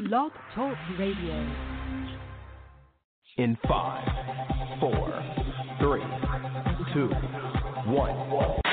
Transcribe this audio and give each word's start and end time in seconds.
Blog 0.00 0.32
Talk 0.56 0.76
Radio. 0.98 1.54
In 3.36 3.56
five, 3.68 4.04
four, 4.80 5.22
three, 5.78 6.02
two, 6.92 7.06
one. 7.86 8.63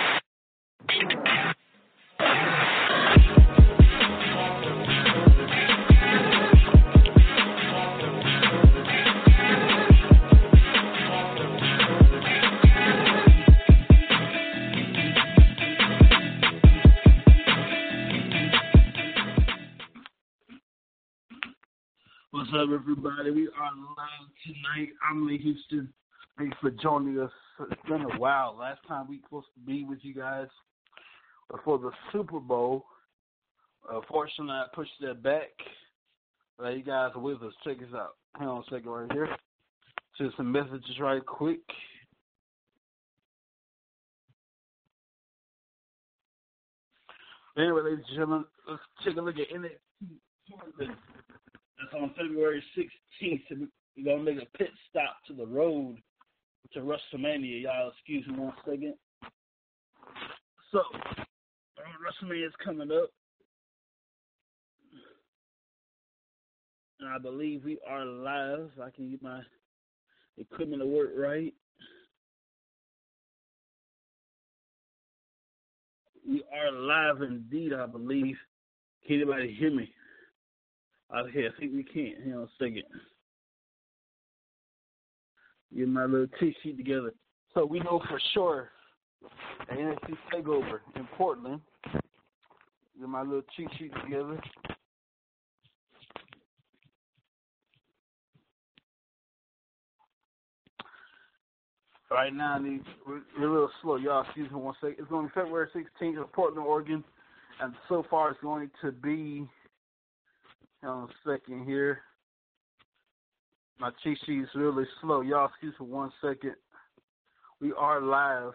Up, 22.61 22.69
everybody? 22.69 23.31
We 23.31 23.47
are 23.47 23.71
live 23.73 24.29
tonight. 24.45 24.89
I'm 25.09 25.27
in 25.27 25.39
Houston. 25.39 25.91
Thanks 26.37 26.55
for 26.61 26.69
joining 26.69 27.19
us. 27.19 27.31
It's 27.71 27.81
been 27.89 28.01
a 28.01 28.19
while. 28.19 28.55
Last 28.59 28.81
time 28.87 29.07
we 29.09 29.19
supposed 29.23 29.47
to 29.55 29.59
be 29.65 29.83
with 29.83 29.97
you 30.03 30.13
guys 30.13 30.45
before 31.49 31.79
the 31.79 31.89
Super 32.11 32.39
Bowl. 32.39 32.85
Unfortunately, 33.91 34.53
I 34.53 34.65
pushed 34.75 34.91
that 35.01 35.23
back. 35.23 35.49
You 36.59 36.83
guys 36.83 37.11
are 37.15 37.21
with 37.21 37.41
us. 37.41 37.53
Check 37.63 37.77
us 37.77 37.95
out. 37.95 38.17
Hang 38.37 38.47
on 38.47 38.59
a 38.59 38.63
second 38.65 38.91
right 38.91 39.11
here. 39.11 39.35
Just 40.19 40.37
some 40.37 40.51
messages 40.51 40.99
right 40.99 41.25
quick. 41.25 41.61
Anyway, 47.57 47.81
ladies 47.81 48.05
and 48.07 48.15
gentlemen, 48.15 48.45
let's 48.69 48.81
take 49.03 49.17
a 49.17 49.21
look 49.21 49.37
at 49.37 49.49
NXT. 49.49 50.91
That's 51.81 52.01
on 52.01 52.13
February 52.15 52.63
16th. 52.77 53.67
We're 53.97 54.03
going 54.03 54.25
to 54.25 54.33
make 54.33 54.43
a 54.43 54.57
pit 54.57 54.69
stop 54.89 55.17
to 55.27 55.33
the 55.33 55.45
road 55.45 55.97
to 56.73 56.79
WrestleMania. 56.79 57.63
Y'all, 57.63 57.91
excuse 57.91 58.25
me 58.27 58.37
one 58.37 58.53
second. 58.65 58.93
So, 60.71 60.81
WrestleMania 61.79 62.47
is 62.47 62.53
coming 62.63 62.91
up. 62.91 63.09
And 66.99 67.09
I 67.09 67.17
believe 67.17 67.63
we 67.65 67.79
are 67.89 68.05
live. 68.05 68.69
I 68.81 68.91
can 68.91 69.09
get 69.09 69.23
my 69.23 69.41
equipment 70.37 70.81
to 70.81 70.87
work 70.87 71.09
right. 71.17 71.53
We 76.27 76.43
are 76.53 76.71
live 76.71 77.23
indeed, 77.23 77.73
I 77.73 77.87
believe. 77.87 78.37
Can 79.07 79.15
anybody 79.15 79.55
hear 79.59 79.71
me? 79.71 79.91
Out 81.13 81.29
here. 81.31 81.51
I 81.55 81.59
think 81.59 81.73
we 81.73 81.83
can't. 81.83 82.23
Hang 82.23 82.33
on 82.35 82.43
a 82.43 82.47
second. 82.57 82.83
Get 85.75 85.87
my 85.87 86.05
little 86.05 86.27
T 86.39 86.55
sheet 86.61 86.77
together. 86.77 87.13
So 87.53 87.65
we 87.65 87.79
know 87.79 88.01
for 88.07 88.19
sure 88.33 88.69
the 89.69 89.75
NXT 89.75 90.15
takeover 90.33 90.79
in 90.95 91.07
Portland. 91.17 91.61
Get 92.99 93.09
my 93.09 93.21
little 93.21 93.43
cheat 93.55 93.67
sheet 93.77 93.91
together. 94.03 94.39
Right 102.09 102.33
now, 102.33 102.61
we're, 103.07 103.21
we're 103.39 103.47
a 103.47 103.51
little 103.51 103.71
slow. 103.81 103.95
Y'all, 103.95 104.23
excuse 104.23 104.51
me 104.51 104.57
one 104.57 104.75
second. 104.81 104.97
It's 104.99 105.09
going 105.09 105.29
to 105.29 105.33
be 105.33 105.41
February 105.41 105.69
16th 105.73 106.17
in 106.17 106.23
Portland, 106.33 106.67
Oregon. 106.67 107.03
And 107.61 107.73
so 107.87 108.05
far, 108.09 108.31
it's 108.31 108.41
going 108.41 108.69
to 108.81 108.91
be 108.91 109.47
on 110.83 111.09
a 111.09 111.29
second 111.29 111.65
here. 111.65 111.99
My 113.79 113.91
cheat 114.03 114.17
sheet's 114.25 114.49
really 114.55 114.85
slow. 115.01 115.21
Y'all 115.21 115.47
excuse 115.47 115.73
for 115.77 115.83
one 115.83 116.11
second. 116.21 116.55
We 117.59 117.73
are 117.73 118.01
live. 118.01 118.53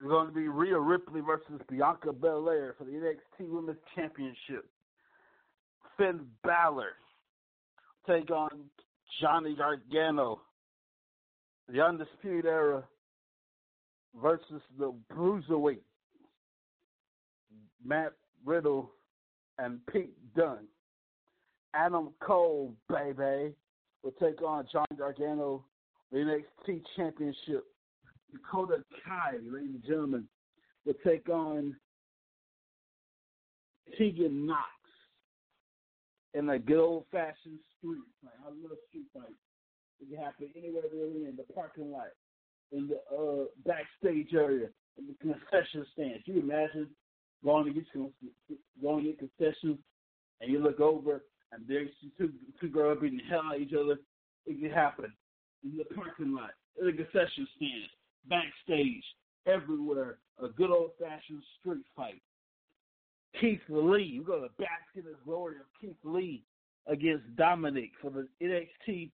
It's 0.00 0.08
going 0.08 0.28
to 0.28 0.32
be 0.32 0.48
Rhea 0.48 0.78
Ripley 0.78 1.20
versus 1.20 1.60
Bianca 1.68 2.12
Belair 2.12 2.74
for 2.78 2.84
the 2.84 2.92
NXT 2.92 3.48
Women's 3.48 3.78
Championship. 3.94 4.66
Finn 5.98 6.20
Balor 6.42 6.92
take 8.06 8.30
on 8.30 8.50
Johnny 9.20 9.54
Gargano. 9.54 10.40
The 11.68 11.84
Undisputed 11.84 12.46
Era 12.46 12.82
versus 14.20 14.62
the 14.78 14.92
Bruiserweight. 15.12 15.82
Matt 17.84 18.12
Riddle 18.44 18.90
and 19.58 19.80
Pete 19.92 20.14
Dunne. 20.34 20.66
Adam 21.74 22.10
Cole, 22.20 22.74
baby, 22.88 23.54
will 24.02 24.14
take 24.20 24.42
on 24.42 24.66
John 24.72 24.86
Gargano, 24.96 25.64
the 26.10 26.18
NXT 26.18 26.82
Championship. 26.96 27.64
Dakota 28.32 28.82
Kai, 29.04 29.36
ladies 29.42 29.74
and 29.74 29.84
gentlemen, 29.84 30.28
will 30.84 30.94
take 31.04 31.28
on 31.28 31.76
Tegan 33.98 34.46
Nox 34.46 34.68
in 36.34 36.48
a 36.48 36.58
good 36.58 36.80
old 36.80 37.04
fashioned 37.10 37.58
street 37.76 37.98
fight. 38.22 38.32
I 38.44 38.48
love 38.48 38.78
street 38.88 39.06
fights. 39.12 39.32
It 40.00 40.14
can 40.14 40.24
happen 40.24 40.48
anywhere 40.56 40.84
really 40.92 41.28
in 41.28 41.36
the 41.36 41.52
parking 41.52 41.90
lot, 41.90 42.08
in 42.72 42.88
the 42.88 42.96
uh, 43.14 43.44
backstage 43.66 44.32
area, 44.32 44.68
in 44.96 45.06
the 45.06 45.14
concession 45.20 45.84
stands. 45.92 46.22
You 46.24 46.40
imagine 46.40 46.88
going 47.44 47.66
to 47.66 47.72
get 47.72 47.84
going 48.82 49.04
to 49.04 49.10
get 49.10 49.18
concessions, 49.18 49.78
and 50.40 50.50
you 50.50 50.58
look 50.62 50.80
over 50.80 51.22
and 51.52 51.62
there's 51.66 51.90
two 52.16 52.30
two 52.60 52.68
girls 52.68 52.98
beating 53.00 53.18
the 53.18 53.24
hell 53.24 53.42
out 53.46 53.56
of 53.56 53.62
each 53.62 53.74
other. 53.74 53.98
It 54.46 54.60
can 54.60 54.70
happen 54.70 55.12
in 55.64 55.76
the 55.76 55.84
parking 55.94 56.34
lot, 56.34 56.50
in 56.80 56.86
the 56.86 56.92
concession 56.92 57.46
stand, 57.56 57.90
backstage, 58.28 59.04
everywhere. 59.46 60.18
A 60.42 60.48
good 60.48 60.70
old 60.70 60.92
fashioned 60.98 61.42
street 61.58 61.84
fight. 61.94 62.22
Keith 63.40 63.60
Lee, 63.68 64.20
we're 64.20 64.36
gonna 64.36 64.48
bask 64.58 64.96
in 64.96 65.04
the 65.04 65.14
glory 65.24 65.56
of 65.56 65.66
Keith 65.80 65.96
Lee 66.02 66.42
against 66.86 67.24
Dominic 67.36 67.90
for 68.00 68.10
the 68.10 68.26
NXT 68.42 69.10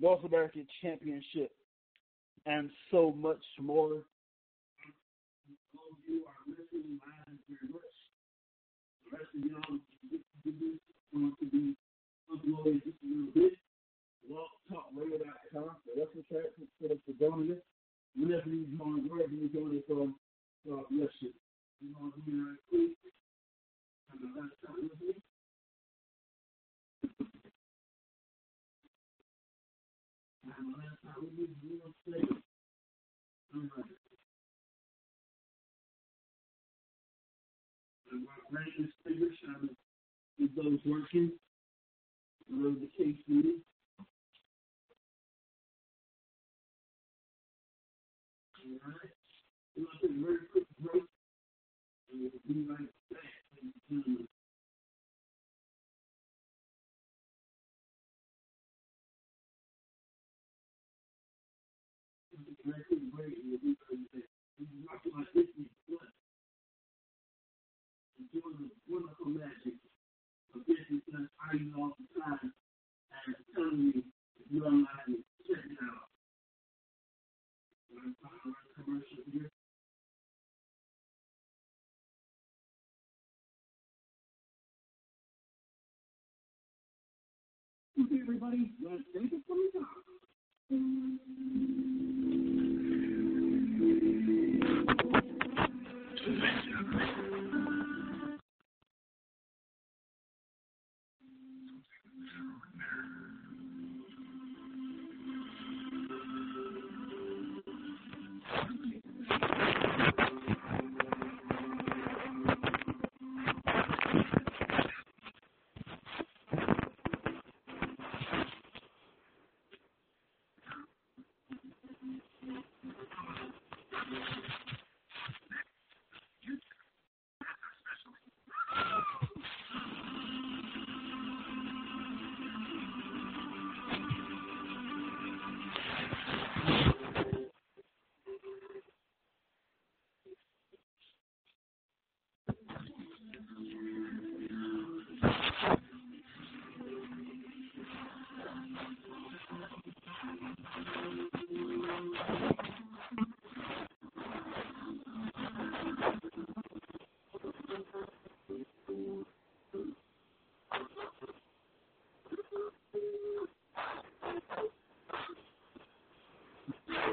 North 0.00 0.24
American 0.24 0.66
Championship, 0.82 1.50
and 2.44 2.70
so 2.90 3.12
much 3.16 3.42
more. 3.60 4.02
You 6.06 6.22
are 6.26 6.42
listening 6.46 6.98
live 7.02 7.38
very 7.50 7.68
much. 7.74 7.96
The 9.06 9.18
rest 9.18 9.30
of 9.34 9.42
y'all 9.42 9.78
going 11.12 11.34
to 11.40 11.46
be 11.50 11.74
uploaded 12.30 12.82
just 12.86 12.98
a 13.02 13.06
little 13.10 13.32
the 16.14 16.22
track, 16.30 16.50
for 17.06 17.14
joining 17.18 17.52
us. 17.58 17.62
Whenever 18.16 18.48
you 18.50 18.66
join, 18.78 19.06
wherever 19.10 19.34
you 19.34 19.50
join 19.50 19.76
us 19.78 19.84
from, 19.86 20.14
bless 20.90 21.10
you. 21.20 21.32
You 21.82 21.90
know, 21.92 22.14
do 22.14 22.22
me 22.26 22.38
right 22.42 22.62
quick. 22.70 22.94
Have 24.10 24.20
the 24.22 24.30
last 24.38 24.56
time 24.62 24.78
me. 25.02 25.14
Have 30.46 30.62
the 30.62 30.74
last 30.78 30.98
time 31.02 31.20
with 31.22 31.34
me. 31.34 31.46
You 31.62 31.82
know 31.82 31.90
what 31.90 31.94
I'm? 32.06 32.42
All 33.54 33.62
right. 33.76 33.95
Rain 38.56 38.88
figure 39.04 39.28
trying 39.44 39.68
to 39.68 40.48
those 40.56 40.80
working. 40.86 41.32
Whatever 42.48 42.80
the 42.80 42.88
case 42.96 43.20
may 43.28 43.42
be. 43.42 43.60
Alright. 48.80 49.12
We're 49.76 49.84
going 49.84 49.98
to 50.00 50.08
take 50.08 50.10
a 50.10 50.24
very 50.24 50.38
quick 50.52 50.64
break. 50.80 51.04
And 52.12 52.20
we'll 52.22 52.40
be 52.48 52.68
right 52.68 52.88
back. 53.12 53.32
Mm-hmm. 53.92 54.24
Very 62.64 62.82
quick 62.88 63.04
break 63.12 63.34
and 63.36 63.52
we'll 63.52 63.60
be 63.60 63.76
right 63.76 64.06
back. 64.14 64.30
Is 64.60 65.75
wonderful 69.26 69.32
magic 69.32 69.74
all 71.76 71.92
the 71.98 72.20
time 72.20 72.52
and 73.26 73.34
telling 73.54 73.92
you 73.94 74.02
you. 74.50 74.62
Want 77.92 78.16
to 78.44 78.54
commercial 78.84 79.24
here? 79.32 79.50
Okay, 88.00 88.20
everybody, 88.22 88.72
let's 88.84 89.04
take 89.14 89.32
it 89.32 89.42
from. 89.48 89.70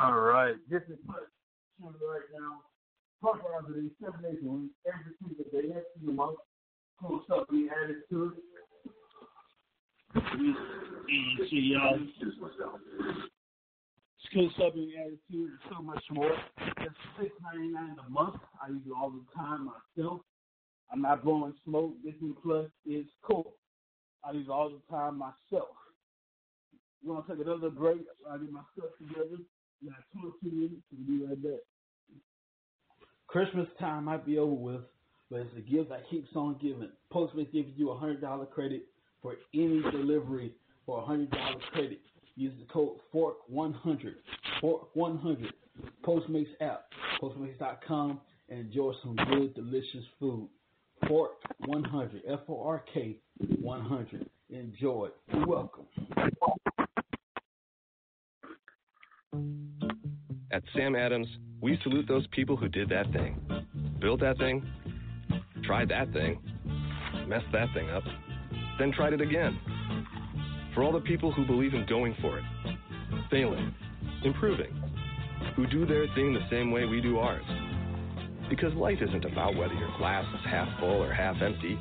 All 0.00 0.14
right. 0.20 0.54
This 0.70 0.82
is 0.88 0.98
right 1.08 2.28
now. 2.32 2.62
Talk 3.20 3.40
about 3.40 3.66
the 3.68 3.90
seven 4.00 4.22
days 4.22 4.38
a 4.44 4.48
week, 4.48 4.70
every 4.86 5.12
single 5.20 5.44
day, 5.50 5.70
every 5.70 5.82
single 5.96 6.14
month. 6.14 6.38
Cool 7.00 7.22
stuff 7.24 7.46
we 7.50 7.68
added 7.68 8.02
to 8.10 8.26
it. 8.26 8.38
And 10.14 11.48
see 11.50 11.74
y'all. 11.74 11.98
Being 14.74 14.92
added 15.00 15.18
to 15.32 15.36
it, 15.44 15.50
so 15.70 15.82
much 15.82 16.04
more. 16.10 16.32
It's 16.78 16.94
six 17.18 17.30
ninety 17.42 17.68
nine 17.72 17.96
a 18.06 18.10
month. 18.10 18.36
I 18.62 18.68
use 18.68 18.82
it 18.86 18.92
all 18.96 19.10
the 19.10 19.24
time 19.34 19.66
myself. 19.66 20.20
I'm 20.92 21.02
not 21.02 21.24
blowing 21.24 21.54
smoke. 21.64 21.94
Disney 22.04 22.34
Plus 22.42 22.66
is 22.86 23.06
cool. 23.22 23.54
I 24.22 24.32
use 24.32 24.46
it 24.46 24.50
all 24.50 24.70
the 24.70 24.80
time 24.94 25.18
myself. 25.18 25.68
We're 27.02 27.14
gonna 27.14 27.26
take 27.28 27.44
another 27.44 27.70
break. 27.70 28.02
I 28.30 28.36
get 28.38 28.52
my 28.52 28.60
stuff 28.76 28.90
together. 28.98 29.38
We 29.82 29.90
got 29.90 29.98
two 30.12 30.28
or 30.28 30.32
two 30.42 30.54
minutes 30.54 30.82
to 30.90 30.96
be 30.96 31.24
right 31.24 31.42
back. 31.42 31.60
Christmas 33.26 33.68
time 33.78 34.04
might 34.04 34.24
be 34.24 34.38
over 34.38 34.52
with, 34.54 34.80
but 35.30 35.40
it's 35.40 35.56
a 35.56 35.60
gift 35.60 35.90
that 35.90 36.08
keeps 36.10 36.28
on 36.34 36.58
giving. 36.60 36.90
Postmates 37.12 37.52
gives 37.52 37.70
you 37.76 37.90
a 37.90 37.98
hundred 37.98 38.20
dollar 38.20 38.46
credit 38.46 38.86
for 39.22 39.36
any 39.54 39.82
delivery 39.92 40.54
for 40.86 41.02
a 41.02 41.04
hundred 41.04 41.30
dollar 41.30 41.58
credit. 41.72 42.00
Use 42.36 42.54
the 42.58 42.72
code 42.72 42.98
FORK100. 43.12 44.14
FORK100. 44.62 45.50
Postmates 46.04 46.48
app. 46.60 46.86
Postmates.com 47.20 48.20
and 48.48 48.60
enjoy 48.60 48.92
some 49.02 49.16
good, 49.30 49.54
delicious 49.54 50.04
food. 50.18 50.48
FORK100. 51.04 52.20
F 52.28 52.40
O 52.48 52.62
R 52.64 52.84
K 52.94 53.18
100. 53.60 54.30
Enjoy. 54.50 55.08
You're 55.32 55.46
welcome. 55.46 55.84
At 60.58 60.64
Sam 60.74 60.96
Adams, 60.96 61.28
we 61.60 61.78
salute 61.84 62.08
those 62.08 62.26
people 62.32 62.56
who 62.56 62.68
did 62.68 62.88
that 62.88 63.12
thing. 63.12 63.40
Built 64.00 64.18
that 64.18 64.38
thing, 64.38 64.68
tried 65.62 65.88
that 65.90 66.12
thing, 66.12 66.40
messed 67.28 67.46
that 67.52 67.68
thing 67.74 67.88
up, 67.90 68.02
then 68.76 68.90
tried 68.90 69.12
it 69.12 69.20
again. 69.20 69.56
For 70.74 70.82
all 70.82 70.90
the 70.90 70.98
people 70.98 71.30
who 71.30 71.46
believe 71.46 71.74
in 71.74 71.86
going 71.86 72.16
for 72.20 72.40
it, 72.40 72.44
failing, 73.30 73.72
improving, 74.24 74.74
who 75.54 75.68
do 75.68 75.86
their 75.86 76.08
thing 76.16 76.34
the 76.34 76.44
same 76.50 76.72
way 76.72 76.86
we 76.86 77.00
do 77.00 77.20
ours. 77.20 77.44
Because 78.50 78.74
life 78.74 78.98
isn't 79.00 79.26
about 79.26 79.54
whether 79.54 79.74
your 79.74 79.96
glass 79.96 80.24
is 80.34 80.44
half 80.44 80.66
full 80.80 81.04
or 81.04 81.14
half 81.14 81.40
empty. 81.40 81.78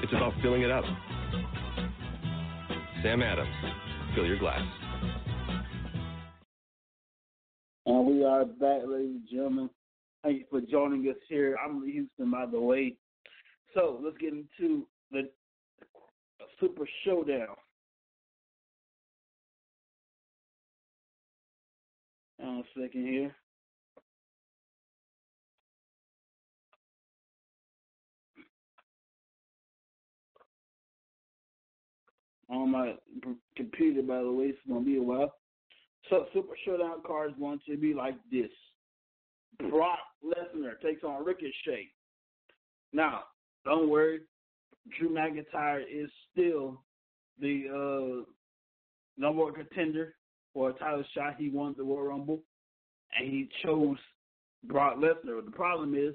It's 0.00 0.12
about 0.12 0.32
filling 0.42 0.62
it 0.62 0.70
up. 0.70 0.84
Sam 3.02 3.20
Adams, 3.20 3.50
fill 4.14 4.26
your 4.26 4.38
glass. 4.38 4.62
Are 8.24 8.44
back, 8.44 8.82
ladies 8.86 9.16
and 9.16 9.28
gentlemen. 9.30 9.70
Thank 10.22 10.38
you 10.38 10.44
for 10.50 10.60
joining 10.60 11.06
us 11.08 11.16
here. 11.28 11.56
I'm 11.62 11.82
Lee 11.82 11.92
Houston, 11.92 12.30
by 12.30 12.46
the 12.46 12.60
way. 12.60 12.96
So 13.74 14.00
let's 14.02 14.16
get 14.18 14.32
into 14.32 14.86
the 15.10 15.28
Super 16.60 16.88
Showdown. 17.04 17.56
On 22.42 22.58
a 22.58 22.62
second 22.80 23.06
here. 23.06 23.34
On 32.48 32.70
my 32.70 32.94
computer, 33.56 34.02
by 34.02 34.22
the 34.22 34.30
way, 34.30 34.46
it's 34.46 34.58
gonna 34.68 34.80
be 34.80 34.96
a 34.96 35.02
while. 35.02 35.34
So 36.10 36.26
Super 36.32 36.54
Showdown 36.64 37.02
card 37.06 37.30
is 37.30 37.36
going 37.38 37.60
to 37.68 37.76
be 37.76 37.94
like 37.94 38.16
this. 38.30 38.50
Brock 39.70 39.98
Lesnar 40.24 40.80
takes 40.82 41.04
on 41.04 41.24
Ricochet. 41.24 41.90
Now, 42.92 43.24
don't 43.64 43.88
worry, 43.88 44.20
Drew 44.98 45.08
McIntyre 45.08 45.82
is 45.82 46.10
still 46.32 46.82
the 47.40 47.64
uh, 47.70 48.30
number 49.16 49.44
one 49.44 49.54
contender 49.54 50.14
for 50.52 50.70
a 50.70 50.72
title 50.74 51.04
shot. 51.14 51.36
He 51.38 51.48
won 51.48 51.74
the 51.76 51.84
Royal 51.84 52.02
Rumble, 52.02 52.40
and 53.18 53.30
he 53.30 53.48
chose 53.64 53.96
Brock 54.64 54.96
Lesnar. 54.98 55.44
The 55.44 55.50
problem 55.50 55.94
is, 55.94 56.14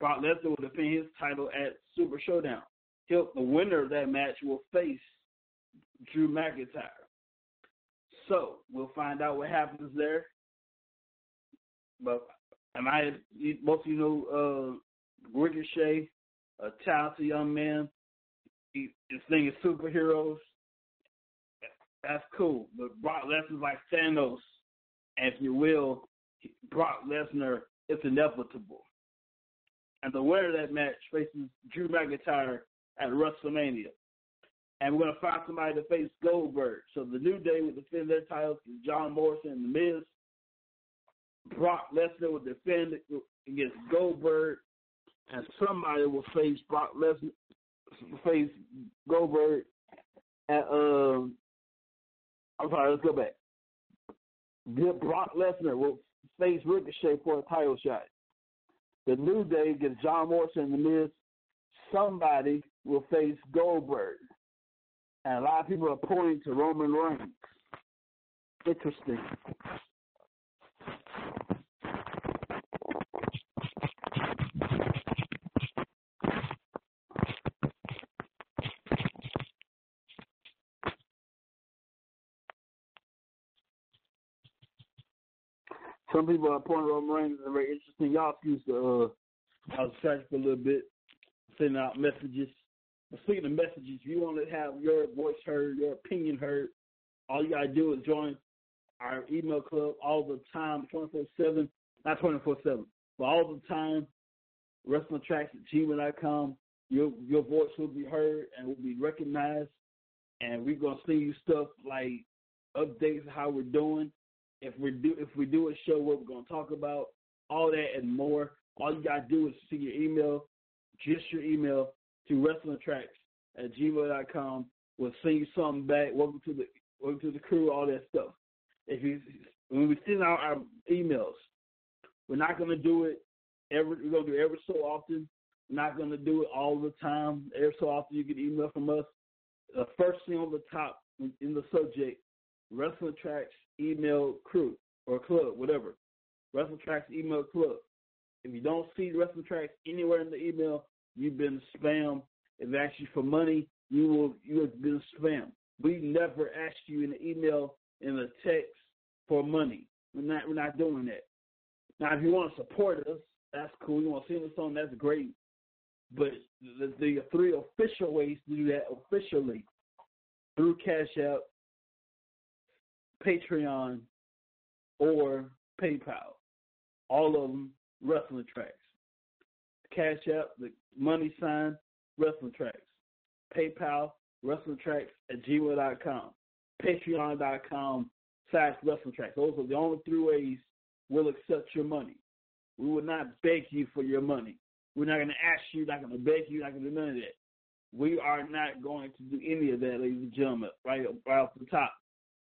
Brock 0.00 0.20
Lesnar 0.22 0.50
will 0.50 0.68
defend 0.68 0.94
his 0.94 1.06
title 1.18 1.48
at 1.48 1.76
Super 1.96 2.20
Showdown. 2.20 2.62
He'll, 3.06 3.28
the 3.34 3.40
winner 3.40 3.82
of 3.82 3.90
that 3.90 4.08
match 4.08 4.36
will 4.42 4.62
face 4.72 5.00
Drew 6.12 6.28
McIntyre. 6.28 6.99
So 8.30 8.58
we'll 8.72 8.92
find 8.94 9.20
out 9.20 9.38
what 9.38 9.50
happens 9.50 9.90
there. 9.94 10.26
But 12.02 12.26
and 12.76 12.88
I, 12.88 13.10
most 13.62 13.80
of 13.80 13.86
you 13.88 13.98
know 13.98 14.78
uh, 15.34 15.38
Ricochet, 15.38 16.08
a 16.60 16.68
talented 16.84 17.26
young 17.26 17.52
man. 17.52 17.88
He, 18.72 18.94
his 19.10 19.20
thing 19.28 19.48
is 19.48 19.54
superheroes. 19.64 20.36
That's 22.04 22.22
cool. 22.36 22.68
But 22.78 22.94
Brock 23.02 23.24
Lesnar's 23.26 23.60
like 23.60 23.78
Thanos, 23.92 24.38
if 25.16 25.34
you 25.40 25.52
will. 25.52 26.04
Brock 26.70 27.00
Lesnar 27.06 27.62
is 27.88 27.98
inevitable. 28.04 28.84
And 30.04 30.12
the 30.12 30.22
winner 30.22 30.48
of 30.48 30.52
that 30.54 30.72
match 30.72 30.94
faces 31.12 31.50
Drew 31.70 31.88
McIntyre 31.88 32.60
at 33.00 33.08
WrestleMania 33.08 33.88
and 34.80 34.94
we're 34.94 35.04
going 35.04 35.14
to 35.14 35.20
find 35.20 35.40
somebody 35.46 35.74
to 35.74 35.84
face 35.84 36.08
Goldberg. 36.22 36.80
So 36.94 37.04
the 37.04 37.18
New 37.18 37.38
Day 37.38 37.60
will 37.60 37.72
defend 37.72 38.08
their 38.08 38.22
titles 38.22 38.58
against 38.64 38.84
John 38.84 39.12
Morrison 39.12 39.52
and 39.52 39.64
The 39.64 39.78
Miz. 39.78 40.02
Brock 41.58 41.88
Lesnar 41.94 42.32
will 42.32 42.38
defend 42.38 42.94
against 43.46 43.76
Goldberg, 43.90 44.58
and 45.32 45.44
somebody 45.64 46.04
will 46.06 46.24
face 46.34 46.58
Brock 46.68 46.90
Lesnar, 46.96 47.30
face 48.24 48.50
Goldberg 49.08 49.64
at, 50.48 50.64
um, 50.70 51.34
I'm 52.58 52.70
sorry, 52.70 52.90
let's 52.90 53.02
go 53.02 53.12
back. 53.12 53.34
Brock 54.66 55.32
Lesnar 55.36 55.76
will 55.76 55.98
face 56.38 56.60
Ricochet 56.64 57.20
for 57.24 57.38
a 57.38 57.42
title 57.42 57.76
shot. 57.84 58.04
The 59.06 59.16
New 59.16 59.44
Day 59.44 59.70
against 59.70 60.02
John 60.02 60.28
Morrison 60.28 60.62
and 60.62 60.72
The 60.72 60.78
Miz. 60.78 61.10
Somebody 61.92 62.62
will 62.84 63.04
face 63.10 63.36
Goldberg 63.52 64.16
and 65.24 65.38
a 65.38 65.40
lot 65.40 65.60
of 65.60 65.68
people 65.68 65.88
are 65.88 65.96
pointing 65.96 66.40
to 66.44 66.52
Roman 66.52 66.92
Reigns. 66.92 67.32
Interesting. 68.66 69.18
Some 86.12 86.26
people 86.26 86.50
are 86.50 86.60
pointing 86.60 86.88
to 86.88 86.92
Roman 86.94 87.14
Reigns 87.14 87.32
is 87.34 87.46
very 87.52 87.72
interesting. 87.72 88.12
Y'all 88.12 88.32
excuse 88.32 88.62
the 88.66 88.76
uh 88.76 89.08
I 89.78 89.82
was 89.82 89.92
distracted 89.92 90.26
for 90.28 90.36
a 90.36 90.38
little 90.38 90.56
bit, 90.56 90.90
sending 91.56 91.76
out 91.76 91.98
messages 91.98 92.48
speaking 93.24 93.46
of 93.46 93.52
messages, 93.52 93.98
if 94.00 94.06
you 94.06 94.20
want 94.20 94.44
to 94.44 94.50
have 94.54 94.80
your 94.80 95.06
voice 95.14 95.34
heard, 95.44 95.78
your 95.78 95.94
opinion 95.94 96.36
heard, 96.36 96.68
all 97.28 97.42
you 97.42 97.50
gotta 97.50 97.68
do 97.68 97.92
is 97.92 98.00
join 98.04 98.36
our 99.00 99.24
email 99.32 99.60
club 99.60 99.94
all 100.02 100.22
the 100.22 100.40
time, 100.52 100.86
24-7, 100.92 101.68
not 102.04 102.20
24-7, 102.20 102.84
but 103.18 103.24
all 103.24 103.54
the 103.54 103.60
time, 103.68 104.06
wrestling 104.86 105.22
tracks 105.26 105.50
at 105.54 105.74
gmail.com. 105.74 106.56
Your, 106.88 107.12
your 107.26 107.42
voice 107.42 107.70
will 107.78 107.88
be 107.88 108.04
heard 108.04 108.46
and 108.58 108.66
will 108.66 108.74
be 108.74 108.96
recognized. 108.96 109.68
And 110.40 110.64
we're 110.64 110.76
going 110.76 110.96
to 110.96 111.02
send 111.06 111.20
you 111.20 111.34
stuff 111.44 111.68
like 111.88 112.24
updates 112.76 113.26
of 113.26 113.32
how 113.32 113.50
we're 113.50 113.62
doing. 113.62 114.10
If 114.62 114.78
we 114.78 114.90
do 114.90 115.14
if 115.18 115.28
we 115.36 115.46
do 115.46 115.68
a 115.68 115.72
show, 115.86 115.98
what 115.98 116.20
we're 116.20 116.26
going 116.26 116.44
to 116.44 116.48
talk 116.48 116.70
about, 116.70 117.06
all 117.48 117.70
that 117.70 117.86
and 117.96 118.10
more. 118.12 118.52
All 118.76 118.94
you 118.94 119.02
got 119.02 119.28
to 119.28 119.34
do 119.34 119.48
is 119.48 119.54
see 119.68 119.76
your 119.76 119.94
email, 119.94 120.46
just 121.04 121.30
your 121.32 121.42
email, 121.42 121.92
to 122.30 122.46
wrestling 122.46 122.78
tracks 122.82 123.08
at 123.58 123.74
gmail.com. 123.74 124.64
We'll 124.98 125.12
send 125.22 125.36
you 125.36 125.46
something 125.54 125.86
back. 125.86 126.08
Welcome 126.14 126.40
to 126.44 126.54
the 126.54 126.66
welcome 127.00 127.20
to 127.20 127.30
the 127.32 127.40
crew, 127.40 127.72
all 127.72 127.86
that 127.86 128.06
stuff. 128.08 128.34
If 128.86 129.02
you 129.02 129.20
when 129.68 129.88
we 129.88 129.98
send 130.06 130.22
out 130.22 130.38
our 130.40 130.58
emails, 130.90 131.34
we're 132.28 132.36
not 132.36 132.58
gonna 132.58 132.76
do 132.76 133.04
it 133.04 133.22
every 133.72 133.96
we're 134.04 134.12
gonna 134.12 134.26
do 134.26 134.38
it 134.38 134.44
every 134.44 134.60
so 134.66 134.74
often. 134.74 135.28
We're 135.68 135.76
not 135.76 135.98
gonna 135.98 136.16
do 136.16 136.42
it 136.42 136.48
all 136.54 136.78
the 136.78 136.94
time. 137.02 137.50
Every 137.56 137.74
so 137.80 137.88
often 137.88 138.16
you 138.16 138.24
get 138.24 138.38
email 138.38 138.70
from 138.72 138.88
us. 138.90 139.04
The 139.74 139.86
first 139.98 140.20
thing 140.26 140.38
on 140.38 140.52
the 140.52 140.62
top 140.70 141.00
in 141.18 141.54
the 141.54 141.64
subject, 141.72 142.22
wrestling 142.70 143.14
tracks 143.20 143.54
email 143.80 144.34
crew 144.44 144.76
or 145.06 145.18
club, 145.18 145.56
whatever. 145.56 145.96
Wrestling 146.52 146.80
tracks 146.84 147.10
email 147.10 147.42
club. 147.42 147.76
If 148.44 148.54
you 148.54 148.60
don't 148.60 148.88
see 148.96 149.12
wrestling 149.12 149.44
tracks 149.44 149.72
anywhere 149.86 150.20
in 150.20 150.30
the 150.30 150.36
email, 150.36 150.84
you've 151.16 151.38
been 151.38 151.60
spam. 151.76 152.22
If 152.58 152.68
it's 152.72 152.94
you 152.98 153.06
for 153.14 153.22
money, 153.22 153.66
you 153.90 154.08
will 154.08 154.34
you 154.44 154.60
have 154.60 154.82
been 154.82 155.02
spam. 155.18 155.46
We 155.82 155.98
never 155.98 156.50
ask 156.54 156.76
you 156.86 157.02
in 157.02 157.10
the 157.10 157.22
email 157.22 157.76
in 158.00 158.16
the 158.16 158.30
text 158.44 158.72
for 159.28 159.42
money. 159.42 159.86
We're 160.14 160.22
not 160.22 160.48
we're 160.48 160.54
not 160.54 160.78
doing 160.78 161.06
that. 161.06 161.24
Now, 161.98 162.16
if 162.16 162.22
you 162.22 162.32
want 162.32 162.54
to 162.54 162.62
support 162.62 163.06
us, 163.06 163.18
that's 163.52 163.72
cool. 163.82 164.00
You 164.00 164.10
want 164.10 164.26
to 164.26 164.34
sing 164.34 164.50
a 164.50 164.54
song, 164.54 164.74
that's 164.74 164.94
great. 164.96 165.30
But 166.16 166.32
the, 166.78 166.92
the 166.98 167.22
three 167.30 167.54
official 167.54 168.12
ways 168.12 168.38
to 168.48 168.56
do 168.56 168.66
that 168.68 168.86
officially 168.90 169.64
through 170.56 170.76
Cash 170.84 171.08
App, 171.18 171.40
Patreon, 173.24 174.00
or 174.98 175.44
PayPal. 175.80 176.34
All 177.08 177.36
of 177.36 177.50
them 177.50 177.70
wrestling 178.02 178.46
tracks. 178.52 178.72
Cash 179.94 180.18
App, 180.28 180.50
the 180.58 180.70
money 180.96 181.34
sign, 181.40 181.76
wrestling 182.18 182.52
tracks. 182.56 182.78
PayPal, 183.56 184.12
wrestling 184.42 184.78
tracks 184.82 185.10
at 185.30 185.44
gmail.com. 185.44 186.30
Patreon.com 186.82 188.10
slash 188.50 188.74
wrestling 188.84 189.14
tracks. 189.14 189.34
Those 189.36 189.54
are 189.58 189.66
the 189.66 189.74
only 189.74 189.98
three 190.04 190.20
ways 190.20 190.58
we'll 191.08 191.28
accept 191.28 191.74
your 191.74 191.84
money. 191.84 192.16
We 192.78 192.88
will 192.88 193.02
not 193.02 193.26
beg 193.42 193.66
you 193.70 193.86
for 193.92 194.02
your 194.02 194.22
money. 194.22 194.56
We're 194.94 195.04
not 195.04 195.16
going 195.16 195.28
to 195.28 195.34
ask 195.34 195.62
you, 195.72 195.86
not 195.86 196.00
going 196.00 196.12
to 196.12 196.18
beg 196.18 196.44
you, 196.48 196.60
not 196.60 196.72
going 196.72 196.84
to 196.84 196.90
do 196.90 196.96
none 196.96 197.08
of 197.10 197.14
that. 197.16 197.36
We 197.92 198.18
are 198.20 198.48
not 198.48 198.82
going 198.82 199.10
to 199.10 199.22
do 199.24 199.40
any 199.44 199.72
of 199.72 199.80
that, 199.80 200.00
ladies 200.00 200.22
and 200.22 200.32
gentlemen, 200.32 200.70
right, 200.84 201.02
right 201.26 201.38
off 201.40 201.50
the 201.58 201.66
top. 201.66 201.92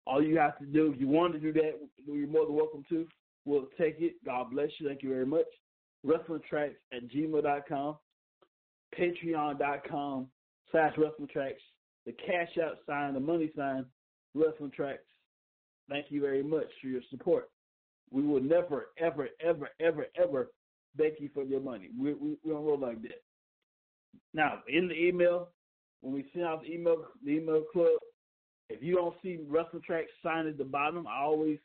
All 0.05 0.21
you 0.21 0.37
have 0.37 0.57
to 0.59 0.65
do, 0.65 0.91
if 0.93 0.99
you 0.99 1.07
want 1.07 1.33
to 1.33 1.39
do 1.39 1.53
that, 1.53 1.79
you're 2.05 2.27
more 2.27 2.45
than 2.45 2.55
welcome 2.55 2.83
to. 2.89 3.07
We'll 3.45 3.67
take 3.79 3.97
it. 3.99 4.13
God 4.25 4.51
bless 4.51 4.69
you. 4.79 4.87
Thank 4.87 5.03
you 5.03 5.09
very 5.09 5.25
much. 5.25 5.45
Wrestling 6.03 6.41
Tracks 6.49 6.75
at 6.93 7.09
gmail.com, 7.09 7.97
patreon.com 8.97 10.27
slash 10.71 10.93
wrestling 10.97 11.27
tracks, 11.31 11.61
the 12.05 12.13
cash 12.13 12.57
out 12.63 12.77
sign, 12.85 13.13
the 13.13 13.19
money 13.19 13.51
sign, 13.55 13.85
wrestling 14.33 14.71
tracks. 14.71 15.03
Thank 15.89 16.07
you 16.09 16.21
very 16.21 16.43
much 16.43 16.67
for 16.81 16.87
your 16.87 17.01
support. 17.09 17.49
We 18.11 18.23
will 18.23 18.41
never, 18.41 18.87
ever, 18.97 19.29
ever, 19.41 19.69
ever, 19.79 20.05
ever 20.21 20.51
beg 20.97 21.13
you 21.19 21.29
for 21.33 21.43
your 21.43 21.59
money. 21.59 21.89
We, 21.97 22.13
we, 22.13 22.37
we 22.43 22.51
don't 22.51 22.65
roll 22.65 22.79
like 22.79 23.01
that. 23.03 23.21
Now, 24.33 24.59
in 24.67 24.87
the 24.87 24.95
email, 24.95 25.49
when 26.01 26.13
we 26.13 26.25
send 26.33 26.45
out 26.45 26.61
the 26.61 26.73
email, 26.73 27.05
the 27.23 27.31
email 27.31 27.63
club, 27.71 27.99
if 28.69 28.83
you 28.83 28.95
don't 28.95 29.15
see 29.23 29.39
wrestling 29.47 29.83
tracks 29.85 30.09
signed 30.23 30.47
at 30.47 30.57
the 30.57 30.63
bottom, 30.63 31.07
I 31.07 31.21
always, 31.21 31.59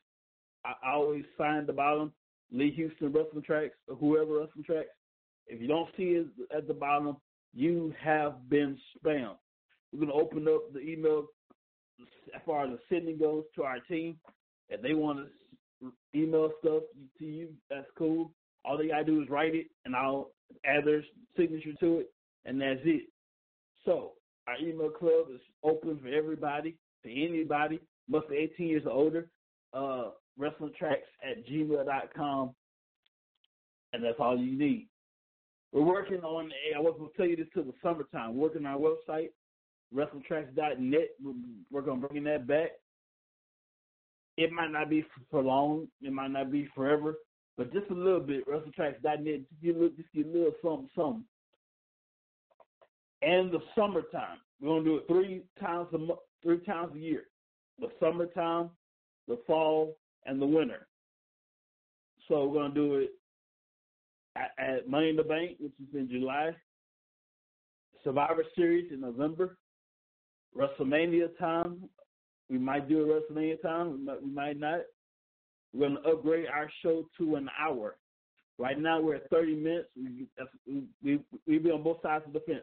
I 0.64 0.74
always 0.86 1.24
sign 1.36 1.58
at 1.58 1.66
the 1.66 1.72
bottom. 1.72 2.12
Lee 2.52 2.70
Houston 2.72 3.12
wrestling 3.12 3.42
tracks 3.42 3.74
or 3.88 3.96
whoever 3.96 4.40
wrestling 4.40 4.64
tracks. 4.64 4.90
If 5.46 5.60
you 5.60 5.68
don't 5.68 5.88
see 5.96 6.20
it 6.20 6.26
at 6.54 6.68
the 6.68 6.74
bottom, 6.74 7.16
you 7.54 7.94
have 8.02 8.48
been 8.48 8.78
spammed. 8.96 9.36
We're 9.92 10.00
gonna 10.00 10.12
open 10.12 10.46
up 10.48 10.72
the 10.72 10.80
email 10.80 11.26
as 12.34 12.40
far 12.46 12.64
as 12.64 12.70
the 12.70 12.78
sending 12.88 13.18
goes 13.18 13.44
to 13.56 13.64
our 13.64 13.80
team. 13.80 14.18
If 14.68 14.80
they 14.82 14.94
want 14.94 15.28
to 15.80 15.92
email 16.14 16.50
stuff 16.60 16.82
to 17.18 17.24
you, 17.24 17.48
that's 17.68 17.86
cool. 17.98 18.32
All 18.64 18.78
they 18.78 18.88
gotta 18.88 19.04
do 19.04 19.22
is 19.22 19.28
write 19.28 19.54
it, 19.54 19.66
and 19.84 19.96
I'll 19.96 20.30
add 20.64 20.84
their 20.84 21.02
signature 21.36 21.74
to 21.80 21.98
it, 22.00 22.12
and 22.44 22.60
that's 22.60 22.80
it. 22.84 23.08
So 23.84 24.12
our 24.46 24.56
email 24.58 24.90
club 24.90 25.26
is 25.32 25.40
open 25.62 25.98
for 26.00 26.08
everybody, 26.08 26.76
for 27.02 27.08
anybody, 27.08 27.80
must 28.08 28.28
be 28.28 28.36
18 28.36 28.68
years 28.68 28.82
or 28.86 28.92
older. 28.92 29.28
Uh, 29.74 30.10
wrestling 30.38 30.72
tracks 30.78 31.08
at 31.28 31.46
gmail.com, 31.46 32.54
and 33.92 34.04
that's 34.04 34.18
all 34.18 34.38
you 34.38 34.58
need. 34.58 34.88
We're 35.72 35.82
working 35.82 36.20
on, 36.20 36.50
I 36.76 36.80
was 36.80 36.94
going 36.98 37.10
to 37.10 37.16
tell 37.16 37.26
you 37.26 37.36
this 37.36 37.46
till 37.54 37.64
the 37.64 37.72
summertime, 37.82 38.36
working 38.36 38.66
on 38.66 38.74
our 38.74 38.78
website, 38.78 39.30
wrestlingtracks.net. 39.94 41.08
We're 41.70 41.80
going 41.80 42.02
to 42.02 42.08
bring 42.08 42.24
that 42.24 42.46
back. 42.46 42.70
It 44.36 44.52
might 44.52 44.70
not 44.70 44.88
be 44.90 45.04
for 45.30 45.42
long, 45.42 45.88
it 46.00 46.12
might 46.12 46.30
not 46.30 46.50
be 46.50 46.68
forever, 46.74 47.16
but 47.58 47.72
just 47.72 47.90
a 47.90 47.94
little 47.94 48.20
bit, 48.20 48.46
wrestlingtracks.net, 48.48 49.24
just 49.24 49.62
get 49.62 49.76
a 49.76 49.78
little, 49.78 49.96
just 49.96 50.12
get 50.14 50.26
a 50.26 50.28
little 50.28 50.52
something, 50.62 50.88
something. 50.96 51.24
And 53.20 53.52
the 53.52 53.60
summertime, 53.76 54.38
we're 54.60 54.68
going 54.68 54.84
to 54.84 54.90
do 54.90 54.96
it 54.96 55.04
three 55.06 55.42
times 55.60 55.88
a 55.94 55.98
month, 55.98 56.20
three 56.42 56.58
times 56.60 56.92
a 56.94 56.98
year. 56.98 57.24
The 57.78 57.88
summertime, 58.00 58.70
the 59.28 59.38
fall, 59.46 59.96
and 60.26 60.40
the 60.40 60.46
winner. 60.46 60.86
So 62.28 62.46
we're 62.46 62.60
going 62.60 62.74
to 62.74 62.80
do 62.80 62.94
it 62.96 63.10
at, 64.36 64.52
at 64.58 64.88
Money 64.88 65.10
in 65.10 65.16
the 65.16 65.22
Bank, 65.22 65.56
which 65.60 65.72
is 65.80 65.94
in 65.94 66.08
July. 66.08 66.50
Survivor 68.04 68.44
Series 68.56 68.90
in 68.92 69.00
November. 69.00 69.56
WrestleMania 70.56 71.36
time. 71.38 71.88
We 72.50 72.58
might 72.58 72.88
do 72.88 73.00
a 73.00 73.06
WrestleMania 73.06 73.60
time. 73.62 73.92
We 73.92 73.98
might, 73.98 74.22
we 74.22 74.30
might 74.30 74.60
not. 74.60 74.80
We're 75.72 75.88
going 75.88 76.02
to 76.02 76.10
upgrade 76.10 76.46
our 76.52 76.70
show 76.82 77.04
to 77.18 77.36
an 77.36 77.48
hour. 77.58 77.96
Right 78.58 78.78
now 78.78 79.00
we're 79.00 79.16
at 79.16 79.30
30 79.30 79.56
minutes. 79.56 79.88
We, 79.96 80.26
we, 80.66 80.82
we, 81.02 81.20
we've 81.46 81.62
been 81.62 81.72
on 81.72 81.82
both 81.82 82.02
sides 82.02 82.24
of 82.26 82.32
the 82.32 82.40
fence. 82.40 82.62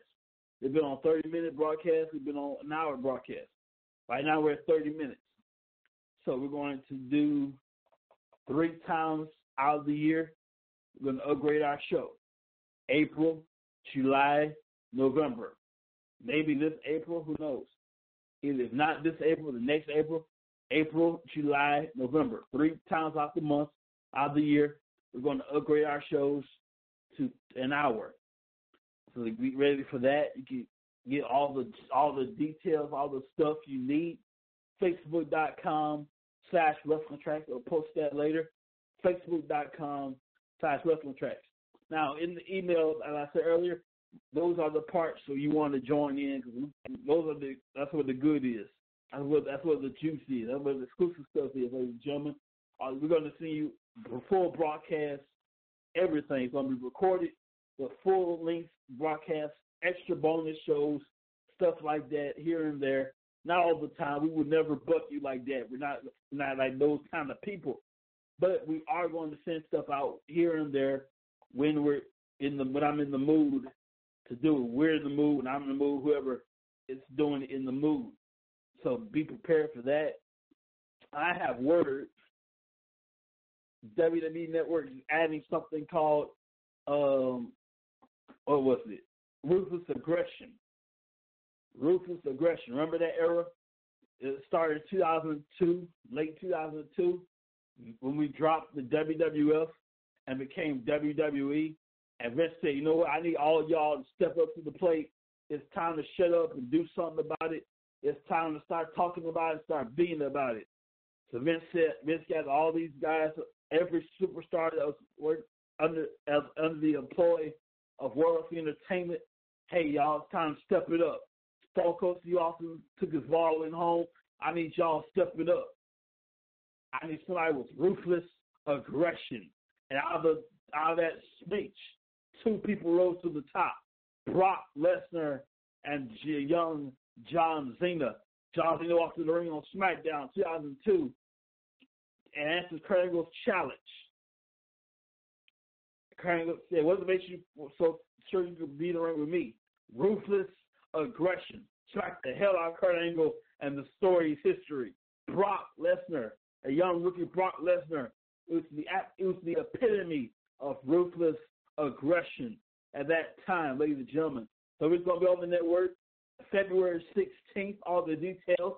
We've 0.62 0.74
been 0.74 0.84
on 0.84 1.02
30 1.02 1.30
minute 1.30 1.58
broadcast. 1.58 2.10
We've 2.14 2.26
been 2.26 2.36
on 2.36 2.58
an 2.64 2.72
hour 2.72 2.96
broadcast. 2.98 3.48
Right 4.08 4.24
now 4.24 4.42
we're 4.42 4.54
at 4.54 4.68
30 4.68 4.92
minutes. 4.92 5.20
So 6.26 6.38
we're 6.38 6.48
going 6.48 6.82
to 6.90 6.96
do 6.96 7.52
three 8.48 8.74
times 8.86 9.28
out 9.58 9.80
of 9.80 9.86
the 9.86 9.94
year. 9.94 10.34
We're 11.00 11.14
going 11.14 11.24
to 11.24 11.32
upgrade 11.32 11.62
our 11.62 11.80
show. 11.90 12.12
April, 12.90 13.42
July, 13.94 14.52
November. 14.94 15.56
Maybe 16.24 16.56
this 16.56 16.74
April, 16.86 17.24
who 17.24 17.36
knows? 17.40 17.66
If 18.42 18.74
not 18.74 19.04
this 19.04 19.16
April, 19.24 19.52
the 19.52 19.60
next 19.60 19.90
April, 19.90 20.26
April, 20.72 21.22
July, 21.34 21.88
November. 21.96 22.44
Three 22.52 22.78
times 22.90 23.16
out 23.18 23.36
the 23.36 23.42
month, 23.42 23.70
out 24.16 24.30
of 24.30 24.36
the 24.36 24.42
year, 24.42 24.78
we're 25.14 25.22
going 25.22 25.40
to 25.40 25.58
upgrade 25.58 25.86
our 25.86 26.04
shows 26.10 26.44
to 27.18 27.30
an 27.56 27.74
hour. 27.74 28.14
So 29.16 29.24
be 29.24 29.56
ready 29.56 29.86
for 29.90 29.98
that, 30.00 30.32
you 30.36 30.44
can 30.46 30.68
get 31.10 31.24
all 31.24 31.54
the 31.54 31.70
all 31.94 32.14
the 32.14 32.26
details, 32.26 32.92
all 32.94 33.10
the 33.10 33.24
stuff 33.34 33.58
you 33.66 33.80
need. 33.80 34.20
Facebook.com 34.82 36.08
slash 36.52 36.76
wrestling 36.86 37.20
tracks. 37.24 37.46
I'll 37.52 37.60
post 37.60 37.90
that 37.96 38.16
later. 38.16 38.52
Facebook.com 39.06 40.16
slash 40.60 40.82
wrestling 40.86 41.16
tracks. 41.18 41.42
Now, 41.90 42.18
in 42.18 42.36
the 42.36 42.56
email, 42.56 42.96
as 43.08 43.14
I 43.14 43.26
said 43.34 43.44
earlier, 43.46 43.82
those 44.34 44.58
are 44.60 44.72
the 44.72 44.82
parts 44.82 45.22
so 45.28 45.34
you 45.34 45.52
want 45.52 45.74
to 45.74 45.80
join 45.80 46.18
in 46.18 46.42
because 46.42 47.00
those 47.08 47.26
are 47.30 47.40
the 47.40 47.56
that's 47.76 47.94
what 47.94 48.08
the 48.08 48.14
good 48.14 48.44
is. 48.46 48.68
That's 49.12 49.24
what 49.24 49.46
that's 49.46 49.64
what 49.64 49.82
the 49.82 49.94
juice 50.02 50.22
is. 50.30 50.48
That's 50.50 50.64
what 50.64 50.78
the 50.78 50.84
exclusive 50.84 51.26
stuff 51.32 51.52
is, 51.56 51.72
ladies 51.72 51.90
and 51.90 52.02
gentlemen. 52.04 52.36
Uh, 52.82 52.92
we're 52.94 53.10
going 53.10 53.24
to 53.24 53.34
see 53.40 53.50
you 53.50 53.72
full 54.30 54.52
broadcast. 54.52 55.22
Everything's 55.96 56.52
going 56.52 56.70
to 56.70 56.76
be 56.76 56.84
recorded. 56.84 57.30
The 57.78 57.90
full 58.04 58.44
length 58.44 58.70
broadcast, 58.98 59.52
extra 59.84 60.16
bonus 60.16 60.58
shows, 60.66 61.02
stuff 61.56 61.76
like 61.84 62.10
that 62.10 62.34
here 62.38 62.68
and 62.68 62.82
there. 62.82 63.14
Not 63.46 63.60
all 63.60 63.80
the 63.80 63.88
time. 64.04 64.24
We 64.24 64.30
would 64.30 64.50
never 64.50 64.76
buck 64.76 65.04
you 65.10 65.22
like 65.22 65.46
that. 65.46 65.68
We're 65.72 65.78
not 65.78 66.00
not 66.32 66.58
like 66.58 66.78
those 66.78 67.00
kind 67.12 67.32
of 67.32 67.42
people. 67.42 67.82
But 68.40 68.66
we 68.68 68.84
are 68.88 69.10
going 69.10 69.32
to 69.32 69.38
send 69.46 69.64
stuff 69.68 69.86
out 69.92 70.20
here 70.28 70.58
and 70.58 70.74
there 70.74 71.06
when 71.54 71.84
we're 71.84 72.02
in 72.40 72.58
the 72.58 72.64
when 72.64 72.84
I'm 72.84 73.00
in 73.00 73.12
the 73.12 73.18
mood 73.18 73.66
to 74.28 74.36
do 74.36 74.58
it. 74.58 74.64
We're 74.64 74.96
in 74.96 75.04
the 75.04 75.10
mood, 75.10 75.40
and 75.40 75.50
I'm 75.50 75.64
in 75.64 75.70
the 75.70 75.74
mood. 75.74 76.04
Whoever 76.04 76.44
is 76.88 77.00
doing 77.18 77.44
it 77.44 77.52
in 77.52 77.66
the 77.66 77.72
mood. 77.72 78.12
So 78.84 79.02
be 79.12 79.24
prepared 79.24 79.70
for 79.76 79.82
that. 79.84 80.14
I 81.14 81.34
have 81.34 81.60
word. 81.60 82.08
WWE 83.98 84.52
Network 84.52 84.88
is 84.88 85.02
adding 85.10 85.42
something 85.50 85.86
called 85.90 86.28
um, 86.88 87.54
what 88.46 88.64
was 88.64 88.80
it? 88.88 89.04
Ruthless 89.44 89.84
aggression 89.90 90.50
ruthless 91.78 92.20
aggression. 92.30 92.74
Remember 92.74 92.98
that 92.98 93.16
era? 93.20 93.46
It 94.20 94.42
started 94.48 94.82
2002, 94.90 95.88
late 96.12 96.40
2002, 96.42 97.22
when 98.02 98.18
we 98.18 98.28
dropped 98.28 98.76
the 98.76 98.82
WWF 98.82 99.68
and 100.28 100.40
became 100.40 100.84
WWE. 100.88 101.74
And 102.20 102.36
Vince 102.36 102.52
said, 102.62 102.76
you 102.76 102.84
know 102.84 102.96
what? 102.96 103.10
I 103.10 103.22
need 103.22 103.38
all 103.38 103.70
y'all 103.70 103.98
to 103.98 104.04
step 104.16 104.38
up 104.38 104.54
to 104.56 104.62
the 104.62 104.72
plate. 104.72 105.12
It's 105.50 105.64
time 105.74 105.96
to 105.96 106.04
shut 106.18 106.34
up 106.34 106.54
and 106.54 106.70
do 106.70 106.86
something 106.96 107.26
about 107.26 107.54
it. 107.54 107.66
It's 108.04 108.20
time 108.28 108.54
to 108.54 108.62
start 108.66 108.96
talking 108.96 109.28
about 109.28 109.56
it, 109.56 109.62
start 109.66 109.96
being 109.96 110.22
about 110.22 110.56
it. 110.56 110.68
So 111.32 111.40
Vince 111.40 111.64
said, 111.72 111.94
Vince 112.06 112.24
got 112.30 112.48
all 112.48 112.72
these 112.74 112.92
guys, 113.02 113.30
every 113.72 114.08
superstar 114.22 114.72
that 114.72 114.94
was 115.18 115.38
under 115.80 116.08
as 116.28 116.42
under 116.62 116.80
the 116.80 116.94
employ 116.94 117.52
of 118.00 118.16
World 118.16 118.46
of 118.52 118.58
Entertainment. 118.58 119.22
Hey, 119.68 119.88
y'all, 119.88 120.22
it's 120.22 120.32
time 120.32 120.56
to 120.56 120.62
step 120.66 120.88
it 120.90 121.02
up. 121.02 121.22
Stone 121.80 121.96
Cold 122.00 122.18
Steve 122.22 122.38
Austin 122.38 122.80
took 123.00 123.12
his 123.12 123.24
violin 123.30 123.72
home. 123.72 124.06
I 124.42 124.54
need 124.54 124.74
y'all 124.76 125.04
stepping 125.12 125.50
up. 125.50 125.70
I 126.94 127.08
need 127.08 127.20
somebody 127.26 127.54
with 127.54 127.68
ruthless 127.78 128.24
aggression. 128.68 129.50
And 129.90 130.00
out 130.00 130.18
of 130.18 130.24
the 130.24 130.44
out 130.76 130.92
of 130.92 130.98
that 130.98 131.20
speech, 131.44 131.76
two 132.44 132.62
people 132.66 132.94
rose 132.94 133.18
to 133.24 133.30
the 133.30 133.44
top: 133.52 133.76
Brock 134.26 134.64
Lesnar 134.78 135.42
and 135.86 136.10
young 136.24 136.92
John 137.32 137.76
Cena. 137.80 138.16
John 138.56 138.80
Cena 138.82 138.96
walked 138.96 139.18
to 139.18 139.24
the 139.24 139.32
ring 139.32 139.50
on 139.50 139.62
SmackDown 139.76 140.30
2002 140.36 141.12
and 142.36 142.50
answered 142.50 142.84
Kurt 142.84 143.12
challenge. 143.46 143.74
Kurt 146.18 146.48
said, 146.70 146.84
"What 146.84 147.06
makes 147.06 147.24
you 147.28 147.40
so 147.78 148.00
sure 148.30 148.46
you 148.46 148.56
could 148.56 148.78
be 148.78 148.90
in 148.90 148.96
the 148.96 149.02
ring 149.02 149.20
with 149.20 149.30
me? 149.30 149.56
Ruthless 149.96 150.48
aggression. 150.94 151.62
Smack 151.94 152.22
the 152.24 152.34
hell 152.34 152.54
out 152.60 152.72
of 152.72 152.78
Kurt 152.78 153.02
Angle, 153.02 153.34
and 153.62 153.78
the 153.78 153.86
story's 153.98 154.38
history. 154.44 154.94
Brock 155.28 155.68
Lesnar, 155.80 156.32
a 156.66 156.72
young 156.72 157.02
rookie 157.04 157.24
Brock 157.24 157.56
Lesnar, 157.62 158.10
it 158.48 158.56
was 158.56 158.64
the 158.76 158.86
it 159.18 159.26
was 159.26 159.36
the 159.44 159.58
epitome 159.60 160.32
of 160.60 160.78
ruthless 160.86 161.36
aggression 161.78 162.58
at 162.94 163.08
that 163.08 163.36
time, 163.46 163.80
ladies 163.80 163.98
and 163.98 164.08
gentlemen. 164.08 164.48
So 164.80 164.92
it's 164.92 165.06
going 165.06 165.20
to 165.20 165.26
be 165.26 165.32
on 165.32 165.42
the 165.42 165.48
network 165.48 165.92
February 166.52 167.04
16th. 167.16 167.76
All 167.84 168.06
the 168.06 168.16
details, 168.16 168.78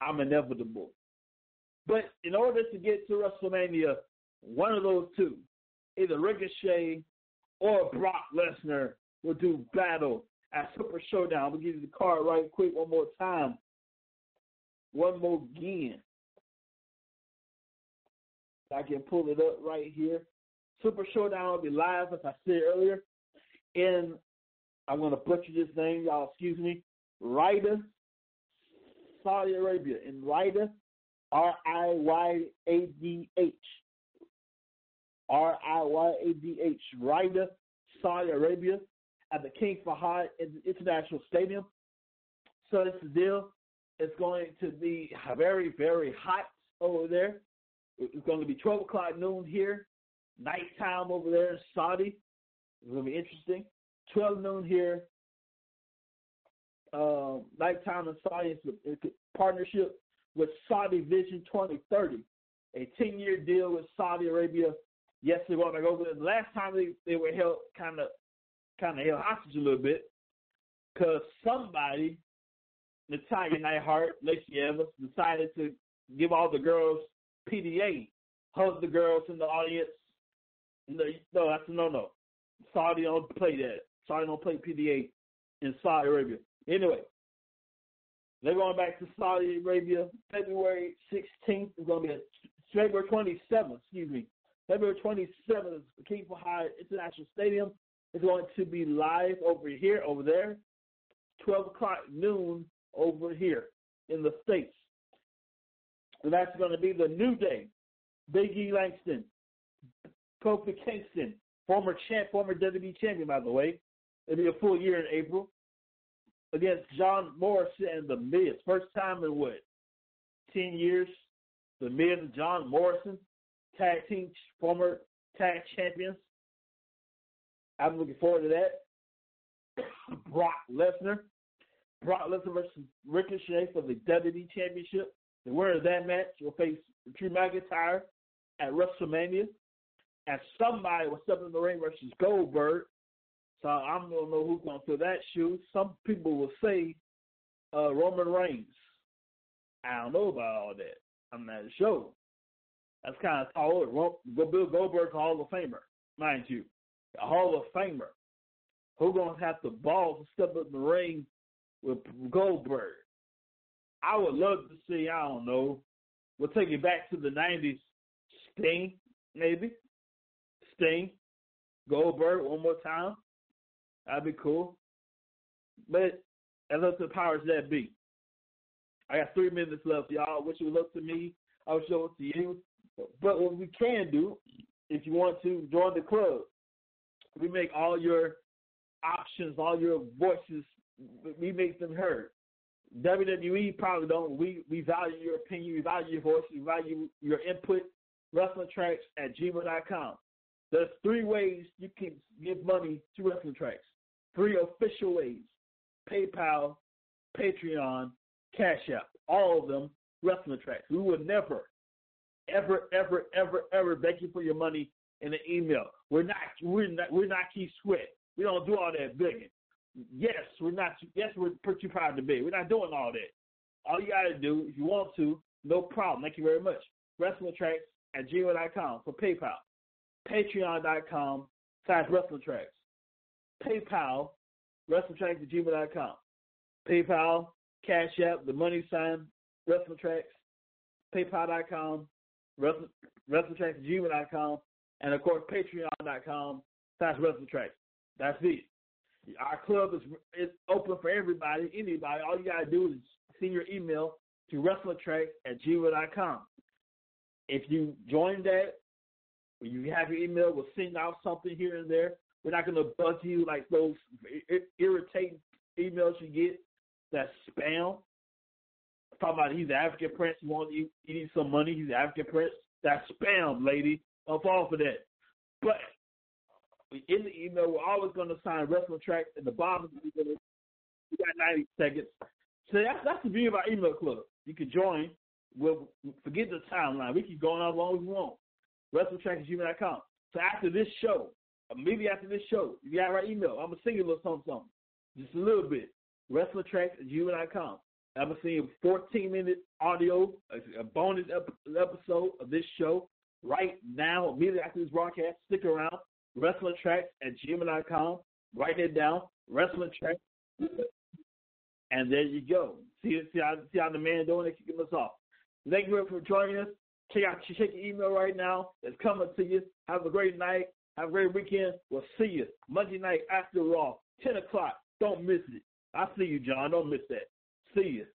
I'm 0.00 0.20
inevitable. 0.20 0.90
But 1.86 2.04
in 2.22 2.34
order 2.34 2.60
to 2.70 2.78
get 2.78 3.06
to 3.08 3.14
WrestleMania, 3.14 3.96
one 4.40 4.72
of 4.72 4.82
those 4.82 5.08
two, 5.16 5.36
either 5.96 6.18
Ricochet 6.18 7.02
or 7.60 7.90
Brock 7.90 8.24
Lesnar, 8.34 8.92
will 9.22 9.34
do 9.34 9.64
battle 9.74 10.24
at 10.52 10.70
Super 10.76 11.00
Showdown. 11.10 11.52
We'll 11.52 11.60
give 11.60 11.76
you 11.76 11.80
the 11.80 11.96
card 11.96 12.24
right 12.24 12.50
quick 12.52 12.72
one 12.74 12.90
more 12.90 13.06
time. 13.18 13.58
One 14.92 15.20
more 15.20 15.42
again. 15.56 15.98
I 18.74 18.82
can 18.82 19.00
pull 19.00 19.28
it 19.28 19.38
up 19.38 19.58
right 19.64 19.92
here. 19.94 20.20
Super 20.82 21.06
Showdown 21.14 21.52
will 21.52 21.62
be 21.62 21.70
live, 21.70 22.12
as 22.12 22.20
I 22.24 22.32
said 22.46 22.60
earlier, 22.74 23.02
And 23.74 24.14
I'm 24.88 24.98
going 24.98 25.12
to 25.12 25.16
butcher 25.16 25.52
this 25.54 25.68
name, 25.76 26.04
y'all 26.04 26.30
excuse 26.30 26.58
me, 26.58 26.82
Riyadh, 27.22 27.82
Saudi 29.22 29.54
Arabia. 29.54 29.96
In 30.06 30.20
Riyadh, 30.20 30.68
R 31.32 31.54
I 31.66 31.86
Y 31.86 32.40
A 32.68 32.86
D 33.00 33.28
H. 33.38 33.54
R 35.28 35.58
I 35.66 35.82
Y 35.82 36.12
A 36.22 36.32
D 36.34 36.56
H, 36.62 36.82
Riyadh, 37.00 37.48
Saudi 38.02 38.30
Arabia, 38.30 38.78
at 39.32 39.42
the 39.42 39.50
King 39.58 39.78
Fahad 39.86 40.26
International 40.66 41.20
Stadium. 41.28 41.64
So 42.70 42.82
is 42.82 42.92
the 43.02 43.08
deal. 43.08 43.48
It's 43.98 44.16
going 44.18 44.48
to 44.60 44.70
be 44.70 45.14
very, 45.36 45.72
very 45.78 46.14
hot 46.20 46.46
over 46.80 47.08
there. 47.08 47.40
It's 47.98 48.26
going 48.26 48.40
to 48.40 48.46
be 48.46 48.54
12 48.54 48.82
o'clock 48.82 49.18
noon 49.18 49.44
here, 49.44 49.86
nighttime 50.40 51.10
over 51.10 51.30
there 51.30 51.52
in 51.52 51.58
Saudi. 51.74 52.16
It's 52.82 52.92
going 52.92 53.04
to 53.04 53.10
be 53.10 53.16
interesting. 53.16 53.64
12 54.12 54.40
noon 54.40 54.64
here, 54.64 55.02
uh, 56.92 57.38
nighttime 57.58 58.08
in 58.08 58.16
Saudi. 58.28 58.58
It's 58.84 59.04
a 59.04 59.38
partnership 59.38 60.00
with 60.36 60.50
Saudi 60.68 61.00
Vision 61.00 61.42
2030, 61.50 62.18
a 62.76 62.88
10 62.98 63.18
year 63.18 63.38
deal 63.38 63.72
with 63.72 63.86
Saudi 63.96 64.28
Arabia. 64.28 64.72
Yes, 65.22 65.40
they 65.48 65.56
want 65.56 65.74
to 65.74 65.82
go 65.82 65.88
over 65.90 66.04
there. 66.04 66.14
The 66.14 66.24
last 66.24 66.52
time 66.54 66.74
they, 66.74 66.88
they 67.06 67.16
were 67.16 67.32
held 67.32 67.56
kind 67.78 67.98
of 67.98 68.08
kind 68.80 68.98
of 68.98 69.06
held 69.06 69.20
hostage 69.22 69.56
a 69.56 69.60
little 69.60 69.78
bit 69.78 70.10
because 70.92 71.22
somebody, 71.44 72.18
Natalya 73.08 73.58
Neidhart, 73.58 74.16
Lacey 74.22 74.60
Evans, 74.60 74.88
decided 75.00 75.54
to 75.56 75.72
give 76.18 76.32
all 76.32 76.50
the 76.50 76.58
girls 76.58 77.00
PDA, 77.50 78.08
hug 78.52 78.80
the 78.80 78.86
girls 78.86 79.22
in 79.28 79.38
the 79.38 79.44
audience. 79.44 79.90
No, 80.88 81.04
no 81.32 81.50
that's 81.50 81.68
a 81.68 81.72
no-no. 81.72 82.10
Saudi 82.72 83.02
don't 83.02 83.28
play 83.36 83.56
that. 83.56 83.80
Saudi 84.06 84.26
don't 84.26 84.42
play 84.42 84.56
PDA 84.56 85.10
in 85.62 85.74
Saudi 85.82 86.08
Arabia. 86.08 86.36
Anyway, 86.68 87.00
they're 88.42 88.54
going 88.54 88.76
back 88.76 88.98
to 88.98 89.06
Saudi 89.18 89.58
Arabia 89.58 90.08
February 90.30 90.96
16th. 91.12 91.70
It's 91.76 91.86
going 91.86 92.02
to 92.02 92.08
be 92.08 92.14
a, 92.14 92.18
February 92.74 93.08
27th, 93.08 93.78
excuse 93.78 94.10
me. 94.10 94.26
February 94.68 94.96
27th, 95.04 95.80
King 96.06 96.26
Fahad 96.28 96.68
International 96.80 97.26
Stadium 97.34 97.70
is 98.14 98.22
going 98.22 98.44
to 98.56 98.64
be 98.64 98.84
live 98.84 99.36
over 99.46 99.68
here, 99.68 100.02
over 100.06 100.22
there, 100.22 100.56
12 101.44 101.66
o'clock 101.66 101.98
noon 102.12 102.64
over 102.94 103.34
here 103.34 103.66
in 104.08 104.22
the 104.22 104.32
States. 104.42 104.72
And 106.24 106.32
that's 106.32 106.56
going 106.56 106.72
to 106.72 106.78
be 106.78 106.92
the 106.92 107.06
New 107.06 107.36
Day, 107.36 107.66
Big 108.32 108.56
E 108.56 108.72
Langston, 108.72 109.24
Kofi 110.42 110.74
Kingston, 110.84 111.34
former 111.66 111.94
champ, 112.08 112.30
former 112.32 112.54
WWE 112.54 112.98
champion, 112.98 113.28
by 113.28 113.40
the 113.40 113.50
way. 113.50 113.78
It'll 114.26 114.42
be 114.42 114.48
a 114.48 114.58
full 114.60 114.80
year 114.80 114.98
in 114.98 115.06
April 115.12 115.50
against 116.54 116.84
John 116.96 117.32
Morrison 117.38 117.86
and 117.94 118.08
The 118.08 118.16
Miz. 118.16 118.54
First 118.64 118.86
time 118.96 119.22
in 119.22 119.34
what, 119.34 119.62
10 120.54 120.72
years? 120.72 121.08
The 121.80 121.90
Miz 121.90 122.18
and 122.18 122.34
John 122.34 122.70
Morrison, 122.70 123.18
tag 123.76 124.08
team, 124.08 124.30
former 124.58 125.00
tag 125.36 125.60
champions. 125.76 126.16
I'm 127.78 127.98
looking 127.98 128.14
forward 128.18 128.42
to 128.42 128.48
that. 128.48 129.82
Brock 130.32 130.54
Lesnar. 130.72 131.18
Brock 132.02 132.28
Lesnar 132.30 132.54
versus 132.54 132.70
Ricochet 133.06 133.68
for 133.72 133.82
the 133.82 133.94
WWE 134.08 134.48
Championship. 134.54 135.12
The 135.46 135.52
winner 135.52 135.76
of 135.76 135.82
that 135.84 136.06
match 136.06 136.26
will 136.40 136.52
face 136.52 136.78
Drew 137.16 137.30
McIntyre 137.30 138.02
at 138.60 138.70
WrestleMania. 138.70 139.46
And 140.26 140.40
somebody 140.58 141.08
will 141.08 141.20
step 141.24 141.40
in 141.44 141.52
the 141.52 141.58
ring 141.58 141.80
versus 141.80 142.12
Goldberg. 142.18 142.84
So 143.60 143.68
I 143.68 143.98
don't 143.98 144.10
know 144.10 144.46
who's 144.46 144.62
going 144.64 144.80
to 144.80 144.86
fill 144.86 144.98
that 144.98 145.18
shoe. 145.34 145.58
Some 145.72 145.90
people 146.06 146.36
will 146.36 146.50
say 146.62 146.94
uh, 147.74 147.94
Roman 147.94 148.28
Reigns. 148.28 148.66
I 149.84 150.02
don't 150.02 150.12
know 150.12 150.28
about 150.28 150.56
all 150.56 150.74
that. 150.76 150.96
I'm 151.32 151.44
not 151.46 151.62
sure. 151.76 152.06
That's 153.04 153.16
kind 153.20 153.46
of 153.46 153.52
tall. 153.52 154.20
Bill 154.34 154.66
Goldberg's 154.66 155.14
a 155.14 155.18
Hall 155.18 155.40
of 155.40 155.50
Famer, 155.50 155.80
mind 156.18 156.44
you. 156.48 156.64
A 157.22 157.26
Hall 157.26 157.54
of 157.56 157.64
Famer. 157.74 158.08
Who's 158.98 159.14
going 159.14 159.38
to 159.38 159.44
have 159.44 159.56
the 159.62 159.70
balls 159.70 160.24
to 160.24 160.42
step 160.42 160.54
in 160.56 160.72
the 160.72 160.78
ring 160.78 161.26
with 161.82 161.98
Goldberg? 162.30 162.94
I 164.04 164.16
would 164.16 164.34
love 164.34 164.58
to 164.68 164.76
see, 164.88 165.08
I 165.08 165.26
don't 165.26 165.46
know, 165.46 165.80
we'll 166.38 166.50
take 166.50 166.68
it 166.68 166.82
back 166.82 167.10
to 167.10 167.16
the 167.16 167.30
90s. 167.30 167.78
Sting, 168.52 168.94
maybe. 169.34 169.72
Sting. 170.74 171.10
Goldberg 171.88 172.44
one 172.44 172.62
more 172.62 172.76
time. 172.82 173.16
That'd 174.06 174.24
be 174.24 174.32
cool. 174.32 174.76
But 175.88 176.22
as 176.70 176.82
up 176.82 176.98
to 176.98 177.06
the 177.06 177.14
powers 177.14 177.42
that 177.46 177.70
be. 177.70 177.90
I 179.10 179.18
got 179.18 179.34
three 179.34 179.50
minutes 179.50 179.82
left, 179.84 180.10
y'all. 180.10 180.42
Wish 180.44 180.56
it 180.60 180.64
was 180.64 180.76
up 180.78 180.92
to 180.94 181.00
me. 181.00 181.34
I'll 181.66 181.82
show 181.88 182.06
it 182.06 182.16
to 182.18 182.38
you. 182.38 182.56
But 183.20 183.40
what 183.40 183.56
we 183.56 183.68
can 183.78 184.10
do, 184.10 184.38
if 184.88 185.06
you 185.06 185.12
want 185.12 185.42
to 185.42 185.66
join 185.70 185.94
the 185.94 186.00
club, 186.00 186.40
we 187.38 187.48
make 187.48 187.70
all 187.74 187.98
your 187.98 188.36
options, 189.02 189.58
all 189.58 189.78
your 189.78 190.02
voices, 190.18 190.64
we 191.40 191.52
make 191.52 191.78
them 191.78 191.94
heard. 191.94 192.30
WWE 193.02 193.76
probably 193.76 194.08
don't. 194.08 194.32
We 194.32 194.64
we 194.70 194.80
value 194.80 195.16
your 195.16 195.36
opinion, 195.36 195.74
we 195.74 195.80
value 195.80 196.12
your 196.12 196.20
voice, 196.22 196.42
we 196.52 196.60
value 196.60 197.08
your 197.20 197.40
input. 197.40 197.82
Wrestling 198.32 198.68
Tracks 198.74 199.02
at 199.16 199.36
gmail.com. 199.36 200.14
There's 200.72 200.88
three 201.04 201.22
ways 201.22 201.64
you 201.78 201.88
can 201.96 202.12
give 202.42 202.64
money 202.64 203.00
to 203.16 203.22
Wrestling 203.22 203.54
Tracks. 203.54 203.84
Three 204.34 204.58
official 204.60 205.14
ways: 205.14 205.38
PayPal, 206.10 206.76
Patreon, 207.38 208.10
Cash 208.56 208.80
App. 208.92 209.06
All 209.28 209.62
of 209.62 209.68
them 209.68 209.90
Wrestling 210.22 210.58
Tracks. 210.64 210.84
We 210.90 210.98
would 210.98 211.26
never, 211.26 211.68
ever, 212.48 212.88
ever, 212.92 213.26
ever, 213.34 213.62
ever 213.72 213.96
beg 213.96 214.16
you 214.20 214.30
for 214.32 214.42
your 214.42 214.54
money 214.54 214.90
in 215.20 215.32
an 215.32 215.40
email. 215.48 215.84
We're 216.10 216.22
not. 216.22 216.36
We're 216.62 216.88
not. 216.88 217.12
We're 217.12 217.26
not 217.26 217.44
Keith 217.52 217.70
Sweat. 217.82 218.08
We 218.36 218.44
don't 218.44 218.66
do 218.66 218.76
all 218.76 218.92
that 218.98 219.16
begging. 219.16 219.48
Yes, 220.16 220.34
we're 220.60 220.70
not. 220.70 220.96
Yes, 221.14 221.28
we're 221.36 221.50
pretty 221.62 221.88
proud 221.88 222.16
to 222.16 222.22
be. 222.22 222.42
We're 222.42 222.50
not 222.50 222.68
doing 222.68 222.90
all 222.92 223.12
that. 223.12 223.90
All 223.90 224.00
you 224.00 224.08
got 224.08 224.22
to 224.22 224.34
do, 224.34 224.66
if 224.68 224.76
you 224.76 224.84
want 224.84 225.10
to, 225.16 225.40
no 225.64 225.82
problem. 225.82 226.22
Thank 226.22 226.38
you 226.38 226.44
very 226.44 226.60
much. 226.60 226.82
Wrestling 227.18 227.54
Tracks 227.56 227.82
at 228.16 228.28
gmail.com 228.28 229.00
for 229.04 229.14
PayPal. 229.14 229.54
Patreon.com 230.28 231.46
slash 231.86 232.06
Wrestling 232.10 232.40
Tracks. 232.44 232.70
PayPal, 233.64 234.30
Wrestling 234.88 235.18
Tracks 235.18 235.40
at 235.42 235.48
gmail.com. 235.48 236.12
PayPal, 236.88 237.48
Cash 237.86 238.18
App, 238.20 238.46
the 238.46 238.52
money 238.52 238.84
sign, 238.90 239.26
Wrestling 239.66 239.98
Tracks. 239.98 240.28
PayPal.com, 241.14 242.06
Wrestling, 242.58 242.88
Tracks 243.56 243.78
at 243.78 243.84
gmail.com. 243.84 244.58
And 245.00 245.14
of 245.14 245.22
course, 245.22 245.42
Patreon.com 245.50 246.62
slash 246.98 247.16
Wrestling 247.20 247.46
Tracks. 247.50 247.74
That's 248.18 248.38
it. 248.42 248.64
Our 249.40 249.60
club 249.64 249.94
is 249.94 250.00
is 250.38 250.50
open 250.68 250.96
for 251.00 251.10
everybody, 251.10 251.70
anybody. 251.76 252.22
All 252.26 252.38
you 252.38 252.44
gotta 252.44 252.66
do 252.66 252.88
is 252.92 252.98
send 253.40 253.52
your 253.52 253.66
email 253.72 254.16
to 254.50 254.56
wrestlingtrack 254.56 255.26
at 255.46 255.62
gmail.com. 255.62 256.40
If 257.48 257.70
you 257.70 257.94
join 258.08 258.42
that, 258.44 258.74
you 259.60 259.92
have 259.92 260.10
your 260.10 260.18
email, 260.18 260.52
we'll 260.52 260.66
send 260.76 260.96
out 260.96 261.16
something 261.22 261.56
here 261.56 261.76
and 261.76 261.90
there. 261.90 262.14
We're 262.42 262.50
not 262.50 262.66
gonna 262.66 262.84
bug 262.98 263.16
you 263.22 263.44
like 263.46 263.68
those 263.68 263.94
irritating 264.78 265.38
emails 265.78 266.14
you 266.20 266.28
get 266.28 266.60
that 267.12 267.30
spam. 267.50 267.98
Talking 269.20 269.34
about 269.34 269.52
he's 269.52 269.68
an 269.68 269.72
African 269.72 270.10
prince, 270.14 270.36
you 270.40 270.48
want 270.50 270.72
you, 270.72 270.88
you 271.04 271.14
need 271.14 271.30
some 271.34 271.50
money, 271.50 271.74
he's 271.74 271.86
an 271.86 271.94
African 271.94 272.26
prince. 272.26 272.52
That's 272.82 273.04
spam, 273.10 273.64
lady. 273.64 274.02
Don't 274.26 274.42
fall 274.42 274.68
for 274.68 274.76
that. 274.76 275.06
But 275.62 275.76
in 277.08 277.24
the 277.24 277.34
email, 277.36 277.70
we're 277.72 277.84
always 277.84 278.12
going 278.14 278.28
to 278.28 278.36
sign 278.44 278.66
wrestling 278.66 279.00
tracks 279.04 279.28
in 279.36 279.44
the 279.44 279.50
bottom. 279.50 279.90
We 280.04 280.10
got 281.18 281.36
90 281.36 281.66
seconds. 281.78 282.06
So 282.72 282.82
that's, 282.82 282.98
that's 283.04 283.22
the 283.22 283.30
view 283.30 283.48
of 283.48 283.54
our 283.54 283.68
email 283.70 283.92
club. 283.92 284.18
You 284.46 284.54
can 284.54 284.70
join. 284.70 285.10
We'll 285.56 285.88
forget 286.24 286.50
the 286.50 286.60
timeline. 286.72 287.14
We 287.14 287.22
keep 287.22 287.40
going 287.40 287.62
on 287.62 287.72
as 287.72 287.76
long 287.76 287.96
as 287.96 288.00
we 288.00 288.06
want. 288.06 288.34
WrestlingTracks@gmail.com. 288.94 289.98
So 290.32 290.40
after 290.40 290.70
this 290.70 290.88
show, 291.00 291.30
maybe 291.76 292.08
after 292.08 292.26
this 292.28 292.42
show, 292.50 292.76
you 292.82 292.98
got 292.98 293.10
our 293.10 293.24
email. 293.24 293.58
I'm 293.60 293.70
gonna 293.70 293.80
sing 293.84 293.96
you 293.96 294.04
a 294.04 294.06
little 294.06 294.22
something, 294.22 294.42
something, 294.46 294.68
just 295.16 295.34
a 295.34 295.38
little 295.38 295.68
bit. 295.68 295.90
WrestlingTracks@gmail.com. 296.32 297.78
I'm 298.16 298.28
gonna 298.28 298.40
send 298.42 298.54
you 298.54 298.68
14 298.82 299.30
minute 299.30 299.58
audio, 299.80 300.32
a 300.78 300.84
bonus 300.84 301.26
episode 301.30 302.30
of 302.40 302.50
this 302.50 302.64
show 302.78 303.08
right 303.42 303.78
now, 303.84 304.30
immediately 304.30 304.60
after 304.60 304.80
this 304.80 304.90
broadcast. 304.90 305.36
Stick 305.46 305.64
around 305.64 305.96
wrestling 306.36 306.74
tracks 306.82 307.08
at 307.22 307.32
gmail.com. 307.46 308.18
Write 308.56 308.78
it 308.78 308.94
down, 308.94 309.22
wrestling 309.48 309.90
tracks. 309.98 310.20
And 311.90 312.10
there 312.10 312.22
you 312.22 312.40
go. 312.40 312.74
See, 313.02 313.20
see, 313.32 313.40
how, 313.40 313.54
see 313.72 313.78
how 313.78 313.90
the 313.90 313.98
man 313.98 314.26
doing 314.26 314.46
it, 314.46 314.58
kicking 314.58 314.80
us 314.80 314.92
off. 314.92 315.12
Thank 315.68 315.88
you 315.88 316.06
for 316.08 316.20
joining 316.20 316.56
us. 316.56 316.68
Check 317.12 317.22
out 317.28 317.38
check 317.46 317.70
your 317.74 317.84
email 317.84 318.10
right 318.10 318.36
now. 318.36 318.70
It's 318.82 318.96
coming 319.02 319.28
to 319.36 319.44
you. 319.44 319.62
Have 319.88 320.06
a 320.06 320.10
great 320.10 320.38
night. 320.38 320.66
Have 320.96 321.08
a 321.08 321.12
great 321.12 321.34
weekend. 321.34 321.74
We'll 321.90 322.04
see 322.18 322.26
you 322.26 322.46
Monday 322.68 322.98
night 322.98 323.20
after 323.30 323.62
Raw, 323.62 323.94
10 324.22 324.36
o'clock. 324.36 324.74
Don't 325.00 325.24
miss 325.24 325.40
it. 325.52 325.62
I 325.94 326.06
see 326.16 326.24
you, 326.24 326.40
John. 326.40 326.70
Don't 326.70 326.90
miss 326.90 327.00
that. 327.08 327.28
See 327.74 327.88
you. 327.88 328.06